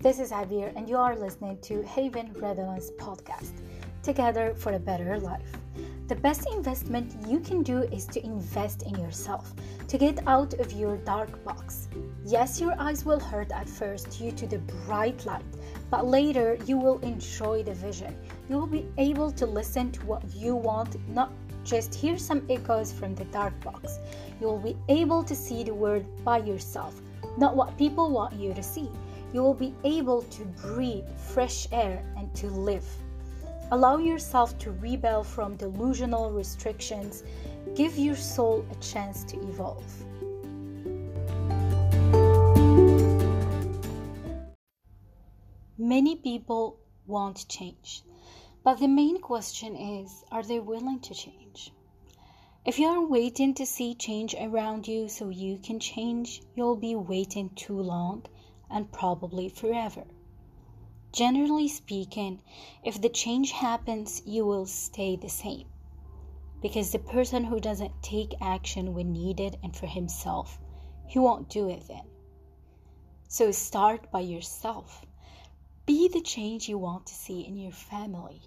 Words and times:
this 0.00 0.18
is 0.20 0.30
Javier, 0.30 0.72
and 0.76 0.88
you 0.88 0.96
are 0.96 1.16
listening 1.16 1.58
to 1.62 1.82
Haven 1.82 2.32
Redolence 2.34 2.90
Podcast 2.98 3.52
Together 4.02 4.54
for 4.54 4.72
a 4.72 4.78
Better 4.78 5.18
Life. 5.18 5.52
The 6.06 6.14
best 6.14 6.46
investment 6.52 7.14
you 7.26 7.40
can 7.40 7.62
do 7.62 7.82
is 7.84 8.04
to 8.06 8.24
invest 8.24 8.82
in 8.82 8.94
yourself, 8.96 9.54
to 9.88 9.98
get 9.98 10.20
out 10.26 10.54
of 10.54 10.72
your 10.72 10.98
dark 10.98 11.42
box. 11.44 11.88
Yes, 12.24 12.60
your 12.60 12.74
eyes 12.78 13.04
will 13.04 13.18
hurt 13.18 13.50
at 13.52 13.68
first 13.68 14.18
due 14.18 14.32
to 14.32 14.46
the 14.46 14.58
bright 14.86 15.24
light, 15.24 15.44
but 15.90 16.06
later 16.06 16.58
you 16.66 16.76
will 16.76 16.98
enjoy 16.98 17.62
the 17.62 17.74
vision. 17.74 18.14
You 18.50 18.58
will 18.58 18.66
be 18.66 18.86
able 18.98 19.32
to 19.32 19.46
listen 19.46 19.92
to 19.92 20.06
what 20.06 20.22
you 20.34 20.54
want, 20.54 20.96
not 21.08 21.32
just 21.64 21.94
hear 21.94 22.18
some 22.18 22.46
echoes 22.50 22.92
from 22.92 23.14
the 23.14 23.24
dark 23.26 23.58
box. 23.64 23.98
You 24.40 24.46
will 24.46 24.60
be 24.60 24.76
able 24.88 25.24
to 25.24 25.34
see 25.34 25.64
the 25.64 25.74
world 25.74 26.04
by 26.22 26.38
yourself, 26.38 27.00
not 27.38 27.56
what 27.56 27.76
people 27.78 28.10
want 28.10 28.34
you 28.34 28.52
to 28.52 28.62
see. 28.62 28.90
You 29.36 29.42
will 29.42 29.52
be 29.68 29.74
able 29.84 30.22
to 30.22 30.46
breathe 30.46 31.04
fresh 31.18 31.68
air 31.70 32.02
and 32.16 32.34
to 32.36 32.46
live. 32.46 32.88
Allow 33.70 33.98
yourself 33.98 34.56
to 34.60 34.70
rebel 34.70 35.22
from 35.22 35.58
delusional 35.58 36.30
restrictions. 36.30 37.22
Give 37.74 37.98
your 37.98 38.16
soul 38.16 38.64
a 38.70 38.74
chance 38.76 39.24
to 39.24 39.36
evolve. 39.46 39.84
Many 45.76 46.16
people 46.16 46.78
want 47.06 47.46
change, 47.46 48.04
but 48.64 48.78
the 48.78 48.88
main 48.88 49.20
question 49.20 49.76
is 49.76 50.24
are 50.32 50.44
they 50.44 50.60
willing 50.60 51.00
to 51.00 51.14
change? 51.14 51.74
If 52.64 52.78
you 52.78 52.86
are 52.86 53.06
waiting 53.06 53.52
to 53.52 53.66
see 53.66 53.94
change 53.94 54.34
around 54.34 54.88
you 54.88 55.10
so 55.10 55.28
you 55.28 55.58
can 55.58 55.78
change, 55.78 56.40
you'll 56.54 56.76
be 56.76 56.94
waiting 56.94 57.50
too 57.50 57.78
long 57.78 58.24
and 58.70 58.92
probably 58.92 59.48
forever. 59.48 60.04
Generally 61.12 61.68
speaking, 61.68 62.42
if 62.84 63.00
the 63.00 63.08
change 63.08 63.52
happens, 63.52 64.20
you 64.26 64.44
will 64.44 64.66
stay 64.66 65.16
the 65.16 65.28
same. 65.28 65.66
Because 66.60 66.92
the 66.92 66.98
person 66.98 67.44
who 67.44 67.60
doesn't 67.60 68.02
take 68.02 68.34
action 68.40 68.92
when 68.94 69.12
needed 69.12 69.58
and 69.62 69.74
for 69.74 69.86
himself, 69.86 70.58
he 71.06 71.18
won't 71.18 71.48
do 71.48 71.68
it 71.68 71.86
then. 71.88 72.06
So 73.28 73.50
start 73.50 74.10
by 74.10 74.20
yourself. 74.20 75.06
Be 75.86 76.08
the 76.08 76.20
change 76.20 76.68
you 76.68 76.78
want 76.78 77.06
to 77.06 77.14
see 77.14 77.46
in 77.46 77.56
your 77.56 77.72
family, 77.72 78.42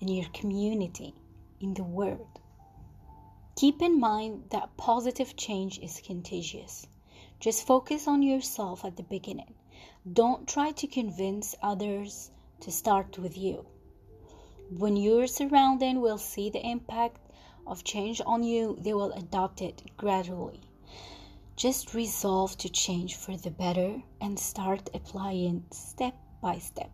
in 0.00 0.08
your 0.08 0.28
community, 0.32 1.14
in 1.60 1.74
the 1.74 1.84
world. 1.84 2.40
Keep 3.56 3.82
in 3.82 4.00
mind 4.00 4.44
that 4.50 4.76
positive 4.76 5.36
change 5.36 5.78
is 5.78 6.00
contagious. 6.00 6.86
Just 7.40 7.66
focus 7.66 8.06
on 8.06 8.22
yourself 8.22 8.84
at 8.84 8.96
the 8.96 9.02
beginning. 9.02 9.54
Don't 10.12 10.46
try 10.46 10.72
to 10.72 10.86
convince 10.86 11.54
others 11.62 12.30
to 12.60 12.70
start 12.70 13.18
with 13.18 13.38
you. 13.38 13.64
When 14.76 14.98
your 14.98 15.26
surrounding 15.26 16.02
will 16.02 16.18
see 16.18 16.50
the 16.50 16.64
impact 16.64 17.16
of 17.66 17.82
change 17.82 18.20
on 18.26 18.42
you, 18.42 18.76
they 18.78 18.92
will 18.92 19.12
adopt 19.12 19.62
it 19.62 19.82
gradually. 19.96 20.60
Just 21.56 21.94
resolve 21.94 22.58
to 22.58 22.68
change 22.68 23.16
for 23.16 23.36
the 23.38 23.50
better 23.50 24.02
and 24.20 24.38
start 24.38 24.90
applying 24.92 25.64
step 25.70 26.14
by 26.42 26.58
step. 26.58 26.92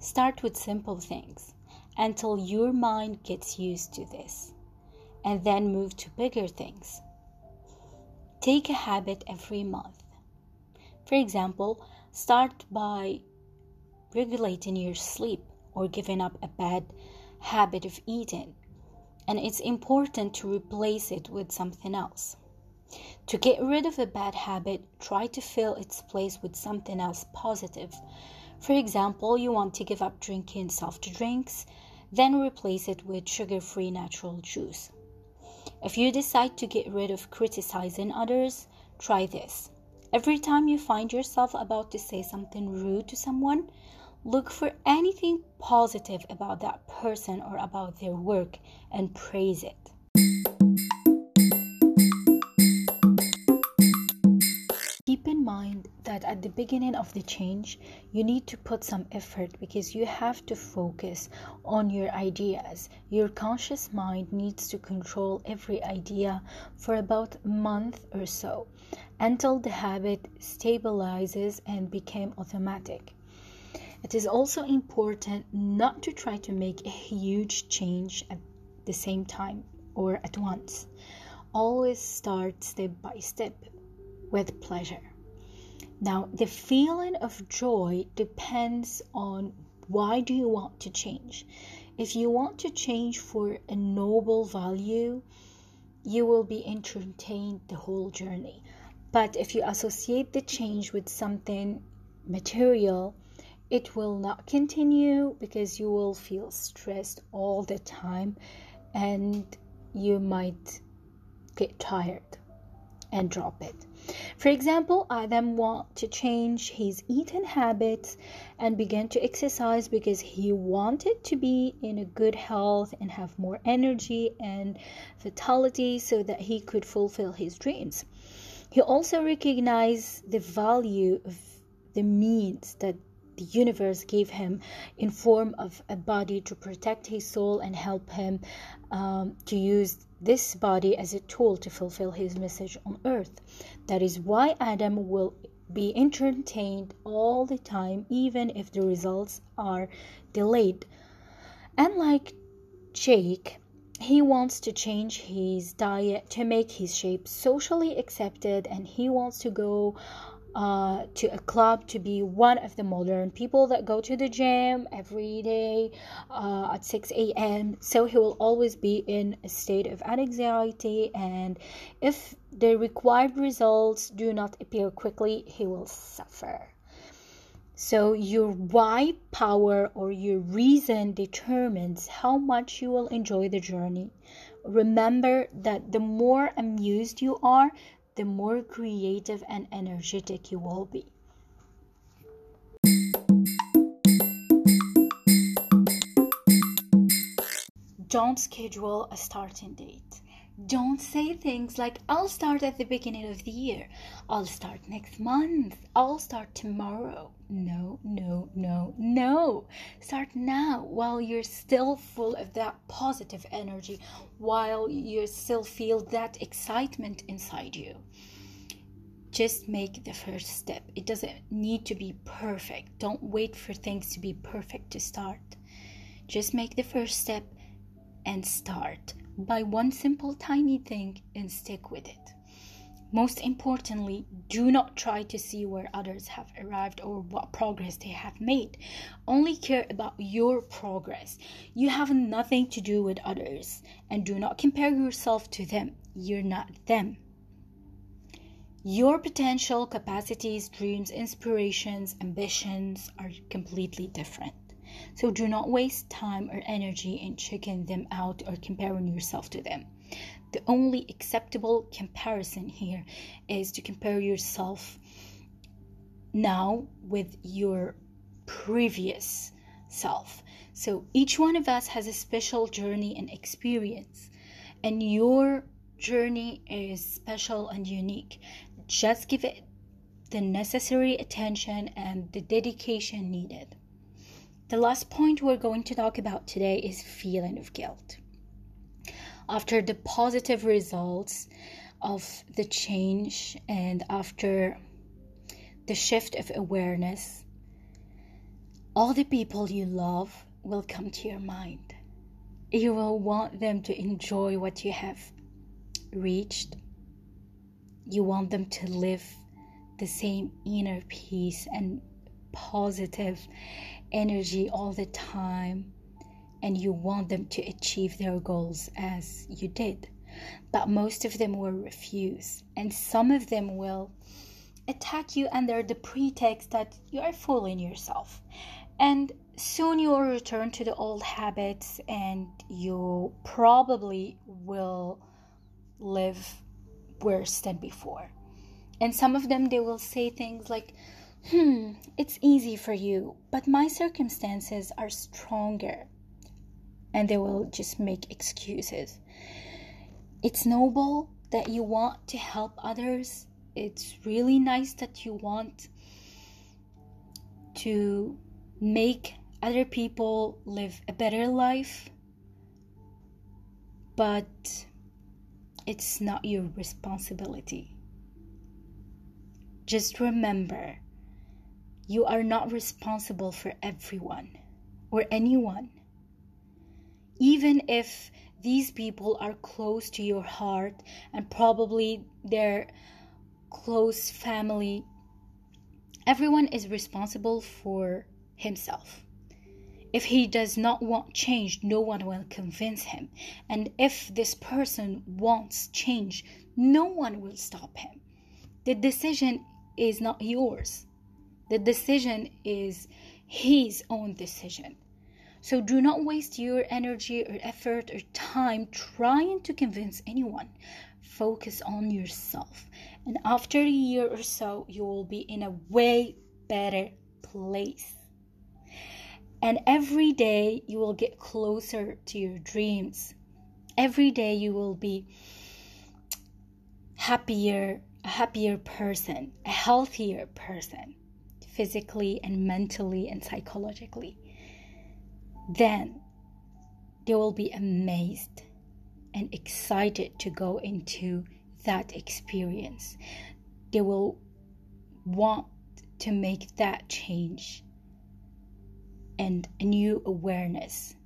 Start 0.00 0.42
with 0.42 0.54
simple 0.54 0.98
things 0.98 1.54
until 1.96 2.38
your 2.38 2.74
mind 2.74 3.22
gets 3.22 3.58
used 3.58 3.94
to 3.94 4.04
this, 4.06 4.52
and 5.24 5.42
then 5.44 5.72
move 5.72 5.96
to 5.96 6.10
bigger 6.10 6.46
things. 6.46 7.00
Take 8.44 8.68
a 8.68 8.74
habit 8.74 9.24
every 9.26 9.64
month. 9.64 10.02
For 11.06 11.14
example, 11.14 11.80
start 12.12 12.66
by 12.70 13.22
regulating 14.14 14.76
your 14.76 14.94
sleep 14.94 15.40
or 15.72 15.88
giving 15.88 16.20
up 16.20 16.36
a 16.42 16.48
bad 16.48 16.84
habit 17.38 17.86
of 17.86 17.98
eating. 18.04 18.54
And 19.26 19.38
it's 19.38 19.60
important 19.60 20.34
to 20.34 20.54
replace 20.54 21.10
it 21.10 21.30
with 21.30 21.52
something 21.52 21.94
else. 21.94 22.36
To 23.28 23.38
get 23.38 23.62
rid 23.62 23.86
of 23.86 23.98
a 23.98 24.04
bad 24.04 24.34
habit, 24.34 24.84
try 25.00 25.26
to 25.28 25.40
fill 25.40 25.76
its 25.76 26.02
place 26.02 26.42
with 26.42 26.54
something 26.54 27.00
else 27.00 27.24
positive. 27.32 27.94
For 28.60 28.74
example, 28.74 29.38
you 29.38 29.52
want 29.52 29.72
to 29.76 29.84
give 29.84 30.02
up 30.02 30.20
drinking 30.20 30.68
soft 30.68 31.10
drinks, 31.16 31.64
then 32.12 32.38
replace 32.38 32.88
it 32.88 33.06
with 33.06 33.26
sugar 33.26 33.62
free 33.62 33.90
natural 33.90 34.36
juice. 34.42 34.90
If 35.84 35.98
you 35.98 36.10
decide 36.10 36.56
to 36.56 36.66
get 36.66 36.90
rid 36.90 37.10
of 37.10 37.30
criticizing 37.30 38.10
others, 38.10 38.68
try 38.98 39.26
this. 39.26 39.70
Every 40.14 40.38
time 40.38 40.66
you 40.66 40.78
find 40.78 41.12
yourself 41.12 41.52
about 41.52 41.90
to 41.90 41.98
say 41.98 42.22
something 42.22 42.72
rude 42.72 43.06
to 43.08 43.16
someone, 43.16 43.68
look 44.24 44.50
for 44.50 44.72
anything 44.86 45.42
positive 45.58 46.24
about 46.30 46.60
that 46.60 46.88
person 46.88 47.42
or 47.42 47.58
about 47.58 48.00
their 48.00 48.16
work 48.16 48.58
and 48.90 49.14
praise 49.14 49.62
it. 49.62 49.92
At 56.24 56.42
the 56.42 56.48
beginning 56.48 56.94
of 56.94 57.12
the 57.12 57.22
change, 57.22 57.78
you 58.10 58.24
need 58.24 58.46
to 58.48 58.58
put 58.58 58.82
some 58.82 59.06
effort 59.12 59.58
because 59.60 59.94
you 59.94 60.06
have 60.06 60.44
to 60.46 60.56
focus 60.56 61.28
on 61.64 61.90
your 61.90 62.10
ideas. 62.10 62.88
Your 63.10 63.28
conscious 63.28 63.92
mind 63.92 64.32
needs 64.32 64.68
to 64.70 64.78
control 64.78 65.42
every 65.44 65.82
idea 65.84 66.42
for 66.76 66.96
about 66.96 67.36
a 67.44 67.48
month 67.48 68.04
or 68.12 68.26
so 68.26 68.66
until 69.20 69.58
the 69.58 69.70
habit 69.70 70.26
stabilizes 70.40 71.60
and 71.66 71.90
became 71.90 72.34
automatic. 72.38 73.14
It 74.02 74.14
is 74.14 74.26
also 74.26 74.64
important 74.64 75.46
not 75.52 76.02
to 76.02 76.12
try 76.12 76.36
to 76.38 76.52
make 76.52 76.84
a 76.84 76.90
huge 76.90 77.68
change 77.68 78.24
at 78.30 78.38
the 78.84 78.92
same 78.92 79.24
time 79.24 79.64
or 79.94 80.20
at 80.22 80.36
once. 80.36 80.86
Always 81.54 81.98
start 82.00 82.62
step 82.62 82.90
by 83.00 83.18
step 83.20 83.54
with 84.30 84.60
pleasure. 84.60 85.13
Now, 86.00 86.28
the 86.32 86.46
feeling 86.46 87.16
of 87.16 87.48
joy 87.48 88.06
depends 88.14 89.00
on 89.14 89.52
why 89.88 90.20
do 90.20 90.34
you 90.34 90.48
want 90.48 90.80
to 90.80 90.90
change. 90.90 91.46
If 91.96 92.16
you 92.16 92.28
want 92.30 92.58
to 92.58 92.70
change 92.70 93.18
for 93.18 93.58
a 93.68 93.76
noble 93.76 94.44
value, 94.44 95.22
you 96.02 96.26
will 96.26 96.44
be 96.44 96.66
entertained 96.66 97.60
the 97.68 97.76
whole 97.76 98.10
journey. 98.10 98.62
But 99.12 99.36
if 99.36 99.54
you 99.54 99.62
associate 99.64 100.32
the 100.32 100.42
change 100.42 100.92
with 100.92 101.08
something 101.08 101.82
material, 102.26 103.14
it 103.70 103.96
will 103.96 104.18
not 104.18 104.46
continue 104.46 105.36
because 105.38 105.80
you 105.80 105.90
will 105.90 106.14
feel 106.14 106.50
stressed 106.50 107.20
all 107.32 107.62
the 107.62 107.78
time 107.78 108.36
and 108.92 109.44
you 109.92 110.18
might 110.18 110.80
get 111.56 111.78
tired 111.78 112.38
and 113.14 113.30
drop 113.30 113.62
it. 113.62 113.74
For 114.36 114.48
example, 114.48 115.06
Adam 115.08 115.56
want 115.56 115.96
to 115.96 116.08
change 116.08 116.70
his 116.72 117.02
eating 117.08 117.44
habits 117.44 118.18
and 118.58 118.76
began 118.76 119.08
to 119.10 119.24
exercise 119.24 119.88
because 119.88 120.20
he 120.20 120.52
wanted 120.52 121.24
to 121.24 121.36
be 121.36 121.74
in 121.80 121.98
a 121.98 122.04
good 122.04 122.34
health 122.34 122.92
and 123.00 123.10
have 123.10 123.38
more 123.38 123.60
energy 123.64 124.32
and 124.40 124.78
vitality 125.22 125.98
so 125.98 126.22
that 126.24 126.40
he 126.40 126.60
could 126.60 126.84
fulfill 126.84 127.32
his 127.32 127.56
dreams. 127.56 128.04
He 128.70 128.82
also 128.82 129.24
recognized 129.24 130.30
the 130.30 130.40
value 130.40 131.20
of 131.24 131.38
the 131.94 132.02
means 132.02 132.74
that 132.80 132.96
the 133.36 133.44
universe 133.44 134.04
gave 134.04 134.30
him 134.30 134.60
in 134.96 135.10
form 135.10 135.54
of 135.58 135.82
a 135.88 135.96
body 135.96 136.40
to 136.42 136.54
protect 136.54 137.06
his 137.06 137.26
soul 137.26 137.60
and 137.60 137.74
help 137.74 138.10
him 138.10 138.40
um, 138.90 139.36
to 139.46 139.56
use 139.56 140.06
this 140.20 140.54
body 140.54 140.96
as 140.96 141.14
a 141.14 141.20
tool 141.20 141.56
to 141.56 141.70
fulfill 141.70 142.10
his 142.10 142.38
message 142.38 142.78
on 142.86 142.98
earth. 143.04 143.40
That 143.86 144.02
is 144.02 144.18
why 144.18 144.54
adam 144.60 145.08
will 145.08 145.34
be 145.72 145.96
entertained 145.96 146.94
all 147.04 147.46
the 147.46 147.58
time 147.58 148.06
even 148.08 148.50
if 148.50 148.70
the 148.70 148.82
results 148.82 149.40
are 149.58 149.88
delayed. 150.32 150.86
Unlike 151.76 152.34
jake 152.92 153.58
he 154.00 154.20
wants 154.20 154.60
to 154.60 154.72
change 154.72 155.20
his 155.22 155.72
diet 155.72 156.28
to 156.28 156.44
make 156.44 156.70
his 156.70 156.94
shape 156.94 157.26
socially 157.26 157.96
accepted 157.96 158.66
and 158.66 158.86
he 158.86 159.08
wants 159.08 159.38
to 159.38 159.50
go 159.50 159.96
uh, 160.54 161.06
to 161.14 161.26
a 161.32 161.38
club 161.38 161.86
to 161.88 161.98
be 161.98 162.22
one 162.22 162.58
of 162.58 162.76
the 162.76 162.84
modern 162.84 163.30
people 163.30 163.66
that 163.66 163.84
go 163.84 164.00
to 164.00 164.16
the 164.16 164.28
gym 164.28 164.88
every 164.92 165.42
day 165.42 165.90
uh, 166.30 166.72
at 166.74 166.84
6 166.84 167.10
a.m. 167.12 167.76
So 167.80 168.04
he 168.04 168.18
will 168.18 168.36
always 168.38 168.76
be 168.76 169.04
in 169.06 169.36
a 169.44 169.48
state 169.48 169.86
of 169.86 170.02
anxiety, 170.02 171.10
and 171.14 171.58
if 172.00 172.34
the 172.52 172.76
required 172.76 173.36
results 173.36 174.10
do 174.10 174.32
not 174.32 174.56
appear 174.60 174.90
quickly, 174.90 175.44
he 175.46 175.66
will 175.66 175.86
suffer. 175.86 176.68
So, 177.76 178.12
your 178.12 178.52
why 178.52 179.14
power 179.32 179.90
or 179.96 180.12
your 180.12 180.38
reason 180.38 181.12
determines 181.12 182.06
how 182.06 182.38
much 182.38 182.80
you 182.80 182.92
will 182.92 183.08
enjoy 183.08 183.48
the 183.48 183.58
journey. 183.58 184.12
Remember 184.64 185.48
that 185.52 185.90
the 185.90 185.98
more 185.98 186.52
amused 186.56 187.20
you 187.20 187.36
are, 187.42 187.72
the 188.16 188.24
more 188.24 188.62
creative 188.62 189.42
and 189.48 189.66
energetic 189.72 190.52
you 190.52 190.58
will 190.58 190.84
be. 190.84 191.04
Don't 198.08 198.38
schedule 198.38 199.08
a 199.10 199.16
starting 199.16 199.74
date. 199.74 200.20
Don't 200.66 201.00
say 201.00 201.34
things 201.34 201.78
like, 201.78 201.98
I'll 202.08 202.28
start 202.28 202.62
at 202.62 202.78
the 202.78 202.84
beginning 202.84 203.28
of 203.28 203.42
the 203.42 203.50
year. 203.50 203.88
I'll 204.30 204.46
start 204.46 204.78
next 204.86 205.18
month. 205.18 205.76
I'll 205.96 206.20
start 206.20 206.54
tomorrow. 206.54 207.32
No, 207.48 207.98
no, 208.04 208.48
no, 208.54 208.94
no. 208.96 209.66
Start 210.00 210.28
now 210.36 210.84
while 210.84 211.20
you're 211.20 211.42
still 211.42 211.96
full 211.96 212.36
of 212.36 212.52
that 212.54 212.76
positive 212.86 213.44
energy, 213.50 213.98
while 214.38 214.88
you 214.88 215.26
still 215.26 215.64
feel 215.64 215.98
that 216.06 216.40
excitement 216.40 217.24
inside 217.26 217.74
you. 217.74 217.96
Just 219.32 219.68
make 219.68 220.04
the 220.04 220.14
first 220.14 220.46
step. 220.46 220.84
It 220.94 221.04
doesn't 221.04 221.50
need 221.50 221.84
to 221.86 221.96
be 221.96 222.14
perfect. 222.24 223.00
Don't 223.00 223.22
wait 223.24 223.56
for 223.56 223.74
things 223.74 224.14
to 224.14 224.20
be 224.20 224.34
perfect 224.34 224.92
to 224.92 225.00
start. 225.00 225.40
Just 226.28 226.54
make 226.54 226.76
the 226.76 226.84
first 226.84 227.20
step 227.20 227.42
and 228.24 228.46
start 228.46 229.14
by 229.36 229.62
one 229.62 229.90
simple 229.90 230.34
tiny 230.34 230.78
thing 230.78 231.20
and 231.34 231.50
stick 231.50 231.90
with 231.90 232.06
it. 232.06 232.34
Most 233.12 233.40
importantly, 233.40 234.26
do 234.48 234.72
not 234.72 234.96
try 234.96 235.22
to 235.22 235.38
see 235.38 235.64
where 235.66 235.88
others 235.94 236.26
have 236.26 236.50
arrived 236.60 237.00
or 237.00 237.20
what 237.20 237.52
progress 237.52 237.96
they 237.96 238.08
have 238.08 238.40
made. 238.40 238.76
Only 239.28 239.56
care 239.56 239.86
about 239.88 240.14
your 240.18 240.60
progress. 240.60 241.38
You 241.74 241.90
have 241.90 242.12
nothing 242.12 242.68
to 242.70 242.80
do 242.80 243.04
with 243.04 243.20
others, 243.24 243.84
and 244.10 244.26
do 244.26 244.38
not 244.40 244.58
compare 244.58 244.90
yourself 244.90 245.48
to 245.52 245.64
them. 245.64 245.94
You're 246.16 246.42
not 246.42 246.70
them. 246.86 247.18
Your 248.82 249.20
potential, 249.20 249.86
capacities, 249.86 250.68
dreams, 250.68 251.10
inspirations, 251.10 252.16
ambitions 252.20 253.12
are 253.18 253.30
completely 253.48 254.08
different. 254.08 254.54
So 255.14 255.30
do 255.30 255.48
not 255.48 255.70
waste 255.70 256.10
time 256.10 256.50
or 256.50 256.62
energy 256.66 257.14
in 257.14 257.36
checking 257.36 257.86
them 257.86 258.06
out 258.10 258.42
or 258.46 258.56
comparing 258.56 259.08
yourself 259.08 259.50
to 259.50 259.62
them. 259.62 259.86
The 260.52 260.62
only 260.66 261.06
acceptable 261.08 261.88
comparison 261.92 262.68
here 262.68 263.04
is 263.48 263.72
to 263.72 263.82
compare 263.82 264.20
yourself 264.20 264.98
now 266.32 266.86
with 267.02 267.36
your 267.42 267.96
previous 268.46 269.52
self. 269.88 270.42
So 270.72 271.06
each 271.12 271.38
one 271.38 271.56
of 271.56 271.68
us 271.68 271.86
has 271.88 272.06
a 272.06 272.12
special 272.12 272.66
journey 272.66 273.16
and 273.16 273.30
experience, 273.30 274.28
and 274.82 275.02
your 275.02 275.64
journey 275.98 276.62
is 276.68 277.04
special 277.04 277.68
and 277.68 277.86
unique. 277.86 278.40
Just 278.86 279.28
give 279.28 279.44
it 279.44 279.62
the 280.30 280.40
necessary 280.40 281.14
attention 281.14 281.88
and 281.96 282.30
the 282.32 282.40
dedication 282.40 283.30
needed. 283.30 283.76
The 284.74 284.80
last 284.80 285.08
point 285.08 285.40
we're 285.40 285.56
going 285.56 285.84
to 285.84 285.94
talk 285.94 286.18
about 286.18 286.48
today 286.48 286.78
is 286.78 287.00
feeling 287.00 287.58
of 287.58 287.72
guilt. 287.72 288.16
After 289.48 289.80
the 289.80 289.94
positive 289.94 290.64
results 290.64 291.46
of 292.02 292.42
the 292.56 292.64
change 292.64 293.56
and 293.68 294.02
after 294.10 294.76
the 295.86 295.94
shift 295.94 296.34
of 296.34 296.50
awareness, 296.52 297.44
all 298.96 299.14
the 299.14 299.22
people 299.22 299.70
you 299.70 299.86
love 299.86 300.34
will 300.64 300.84
come 300.88 301.08
to 301.08 301.28
your 301.28 301.38
mind. 301.38 301.94
You 302.72 302.94
will 302.94 303.20
want 303.20 303.60
them 303.60 303.80
to 303.82 303.96
enjoy 303.96 304.58
what 304.58 304.84
you 304.84 304.90
have 304.90 305.20
reached. 306.12 306.74
You 308.10 308.24
want 308.24 308.50
them 308.50 308.66
to 308.66 308.90
live 308.90 309.22
the 310.00 310.06
same 310.06 310.50
inner 310.66 311.00
peace 311.06 311.68
and 311.72 312.00
positive 312.50 313.38
energy 314.14 314.70
all 314.70 314.94
the 314.94 315.06
time 315.06 315.92
and 316.62 316.78
you 316.78 316.92
want 316.92 317.28
them 317.28 317.44
to 317.46 317.62
achieve 317.62 318.16
their 318.16 318.40
goals 318.40 318.88
as 318.96 319.46
you 319.50 319.68
did. 319.68 320.08
But 320.72 320.88
most 320.88 321.26
of 321.26 321.36
them 321.36 321.58
will 321.58 321.72
refuse, 321.72 322.64
and 322.76 322.92
some 322.92 323.30
of 323.30 323.48
them 323.48 323.76
will 323.76 324.10
attack 324.88 325.36
you 325.36 325.48
under 325.52 325.82
the 325.82 325.94
pretext 325.94 326.70
that 326.70 326.96
you 327.10 327.20
are 327.20 327.32
fooling 327.32 327.78
yourself. 327.78 328.40
And 328.98 329.30
soon 329.56 329.98
you 329.98 330.10
will 330.10 330.22
return 330.22 330.70
to 330.72 330.84
the 330.84 330.94
old 330.94 331.22
habits, 331.22 332.00
and 332.08 332.48
you 332.70 333.32
probably 333.44 334.38
will 334.46 335.20
live 336.00 336.48
worse 337.20 337.60
than 337.60 337.76
before. 337.76 338.30
And 339.00 339.14
some 339.14 339.36
of 339.36 339.48
them, 339.48 339.66
they 339.66 339.80
will 339.80 339.98
say 339.98 340.30
things 340.30 340.70
like, 340.70 340.94
Hmm, 341.50 341.92
it's 342.16 342.38
easy 342.40 342.74
for 342.74 342.94
you, 342.94 343.36
but 343.50 343.68
my 343.68 343.86
circumstances 343.86 344.90
are 344.96 345.10
stronger. 345.10 346.06
And 347.12 347.28
they 347.28 347.36
will 347.36 347.64
just 347.66 348.00
make 348.00 348.30
excuses. 348.30 349.18
It's 350.42 350.64
noble 350.64 351.28
that 351.50 351.68
you 351.68 351.82
want 351.82 352.26
to 352.28 352.38
help 352.38 352.72
others. 352.78 353.46
It's 353.76 354.16
really 354.24 354.58
nice 354.58 354.94
that 354.94 355.26
you 355.26 355.34
want 355.34 355.88
to 357.76 358.38
make 358.80 359.34
other 359.62 359.84
people 359.84 360.58
live 360.64 360.98
a 361.08 361.12
better 361.12 361.46
life. 361.46 362.08
But 364.16 364.86
it's 365.86 366.22
not 366.22 366.44
your 366.44 366.70
responsibility. 366.74 367.90
Just 369.84 370.20
remember 370.20 370.96
you 372.06 372.24
are 372.24 372.42
not 372.42 372.72
responsible 372.72 373.52
for 373.52 373.72
everyone 373.82 374.58
or 375.10 375.24
anyone. 375.30 375.90
Even 377.38 377.82
if 377.88 378.30
these 378.62 378.90
people 378.90 379.36
are 379.40 379.54
close 379.54 380.10
to 380.10 380.22
your 380.22 380.42
heart 380.42 381.02
and 381.32 381.50
probably 381.50 382.24
their 382.44 382.86
close 383.70 384.30
family, 384.30 385.04
everyone 386.26 386.66
is 386.68 386.88
responsible 386.88 387.60
for 387.60 388.26
himself. 388.56 389.24
If 390.12 390.24
he 390.24 390.46
does 390.46 390.76
not 390.76 391.02
want 391.02 391.34
change, 391.34 391.80
no 391.82 392.00
one 392.00 392.24
will 392.24 392.44
convince 392.48 393.02
him. 393.02 393.30
And 393.68 393.90
if 393.98 394.32
this 394.32 394.54
person 394.54 395.24
wants 395.26 395.88
change, 395.88 396.44
no 396.76 397.04
one 397.04 397.40
will 397.40 397.56
stop 397.56 397.96
him. 397.96 398.20
The 398.84 398.94
decision 398.94 399.64
is 399.96 400.20
not 400.20 400.40
yours. 400.40 401.06
The 401.70 401.78
decision 401.78 402.50
is 402.62 403.08
his 403.46 404.04
own 404.10 404.34
decision. 404.34 404.96
So 405.62 405.80
do 405.80 406.02
not 406.02 406.22
waste 406.22 406.58
your 406.58 406.84
energy 406.90 407.42
or 407.42 407.58
effort 407.62 408.10
or 408.10 408.20
time 408.34 408.86
trying 408.88 409.62
to 409.62 409.72
convince 409.72 410.20
anyone. 410.26 410.68
Focus 411.22 411.80
on 411.80 412.10
yourself. 412.10 412.90
And 413.24 413.38
after 413.46 413.80
a 413.80 413.88
year 413.88 414.26
or 414.26 414.42
so, 414.42 414.84
you 414.90 415.06
will 415.06 415.24
be 415.24 415.38
in 415.38 415.62
a 415.62 415.74
way 415.88 416.36
better 416.68 417.08
place. 417.40 418.14
And 419.62 419.80
every 419.86 420.32
day 420.32 420.82
you 420.86 420.98
will 420.98 421.14
get 421.14 421.38
closer 421.38 422.18
to 422.26 422.38
your 422.38 422.58
dreams. 422.58 423.34
Every 423.96 424.30
day 424.30 424.54
you 424.54 424.74
will 424.74 424.94
be 424.94 425.28
happier, 427.14 428.02
a 428.22 428.28
happier 428.28 428.76
person, 428.76 429.52
a 429.64 429.70
healthier 429.70 430.46
person 430.54 431.14
physically 431.74 432.40
and 432.42 432.66
mentally 432.66 433.28
and 433.28 433.42
psychologically, 433.44 434.36
then 435.76 436.20
they 437.26 437.34
will 437.34 437.52
be 437.52 437.70
amazed 437.70 438.62
and 439.34 439.52
excited 439.52 440.38
to 440.38 440.50
go 440.50 440.78
into 440.78 441.44
that 441.84 442.14
experience. 442.14 443.16
They 443.92 444.00
will 444.00 444.38
want 445.26 445.66
to 446.20 446.32
make 446.32 446.76
that 446.76 447.08
change 447.08 447.84
and 449.38 449.66
a 449.80 449.84
new 449.84 450.22
awareness 450.26 451.16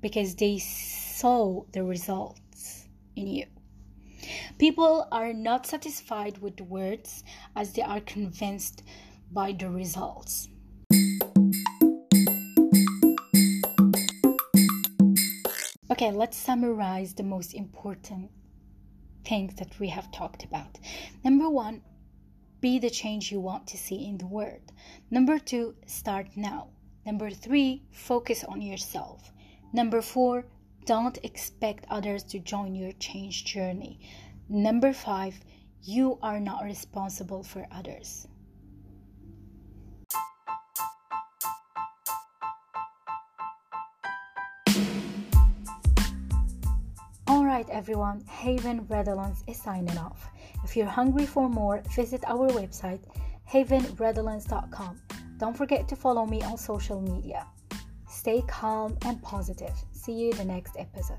because 0.00 0.34
they 0.36 0.58
saw 0.58 1.64
the 1.72 1.84
results 1.84 2.88
in 3.16 3.26
you. 3.26 3.46
People 4.58 5.06
are 5.12 5.32
not 5.32 5.66
satisfied 5.66 6.38
with 6.38 6.60
words 6.60 7.22
as 7.54 7.72
they 7.72 7.82
are 7.82 8.00
convinced 8.00 8.82
by 9.32 9.52
the 9.52 9.70
results. 9.70 10.48
Okay, 15.90 16.12
let's 16.12 16.36
summarize 16.36 17.14
the 17.14 17.22
most 17.22 17.54
important 17.54 18.30
things 19.24 19.54
that 19.54 19.78
we 19.80 19.88
have 19.88 20.10
talked 20.12 20.44
about. 20.44 20.78
Number 21.24 21.48
one, 21.48 21.82
be 22.60 22.78
the 22.78 22.90
change 22.90 23.32
you 23.32 23.40
want 23.40 23.66
to 23.68 23.76
see 23.76 24.06
in 24.06 24.18
the 24.18 24.26
world. 24.26 24.72
Number 25.10 25.38
two, 25.38 25.74
start 25.86 26.28
now. 26.36 26.68
Number 27.04 27.30
three, 27.30 27.84
focus 27.92 28.44
on 28.44 28.60
yourself. 28.60 29.32
Number 29.72 30.02
four, 30.02 30.44
don't 30.84 31.18
expect 31.22 31.86
others 31.90 32.22
to 32.24 32.38
join 32.38 32.74
your 32.74 32.92
change 32.92 33.44
journey. 33.44 33.98
Number 34.48 34.92
five, 34.92 35.40
you 35.82 36.18
are 36.22 36.40
not 36.40 36.64
responsible 36.64 37.42
for 37.42 37.66
others. 37.70 38.26
Alright, 47.56 47.70
everyone, 47.70 48.20
Haven 48.26 48.86
Redolence 48.86 49.42
is 49.46 49.56
signing 49.56 49.96
off. 49.96 50.28
If 50.62 50.76
you're 50.76 50.84
hungry 50.84 51.24
for 51.24 51.48
more, 51.48 51.82
visit 51.94 52.22
our 52.26 52.50
website 52.50 53.00
havenredolence.com. 53.50 55.00
Don't 55.38 55.56
forget 55.56 55.88
to 55.88 55.96
follow 55.96 56.26
me 56.26 56.42
on 56.42 56.58
social 56.58 57.00
media. 57.00 57.46
Stay 58.10 58.42
calm 58.46 58.98
and 59.06 59.22
positive. 59.22 59.72
See 59.92 60.12
you 60.12 60.34
the 60.34 60.44
next 60.44 60.76
episode. 60.78 61.16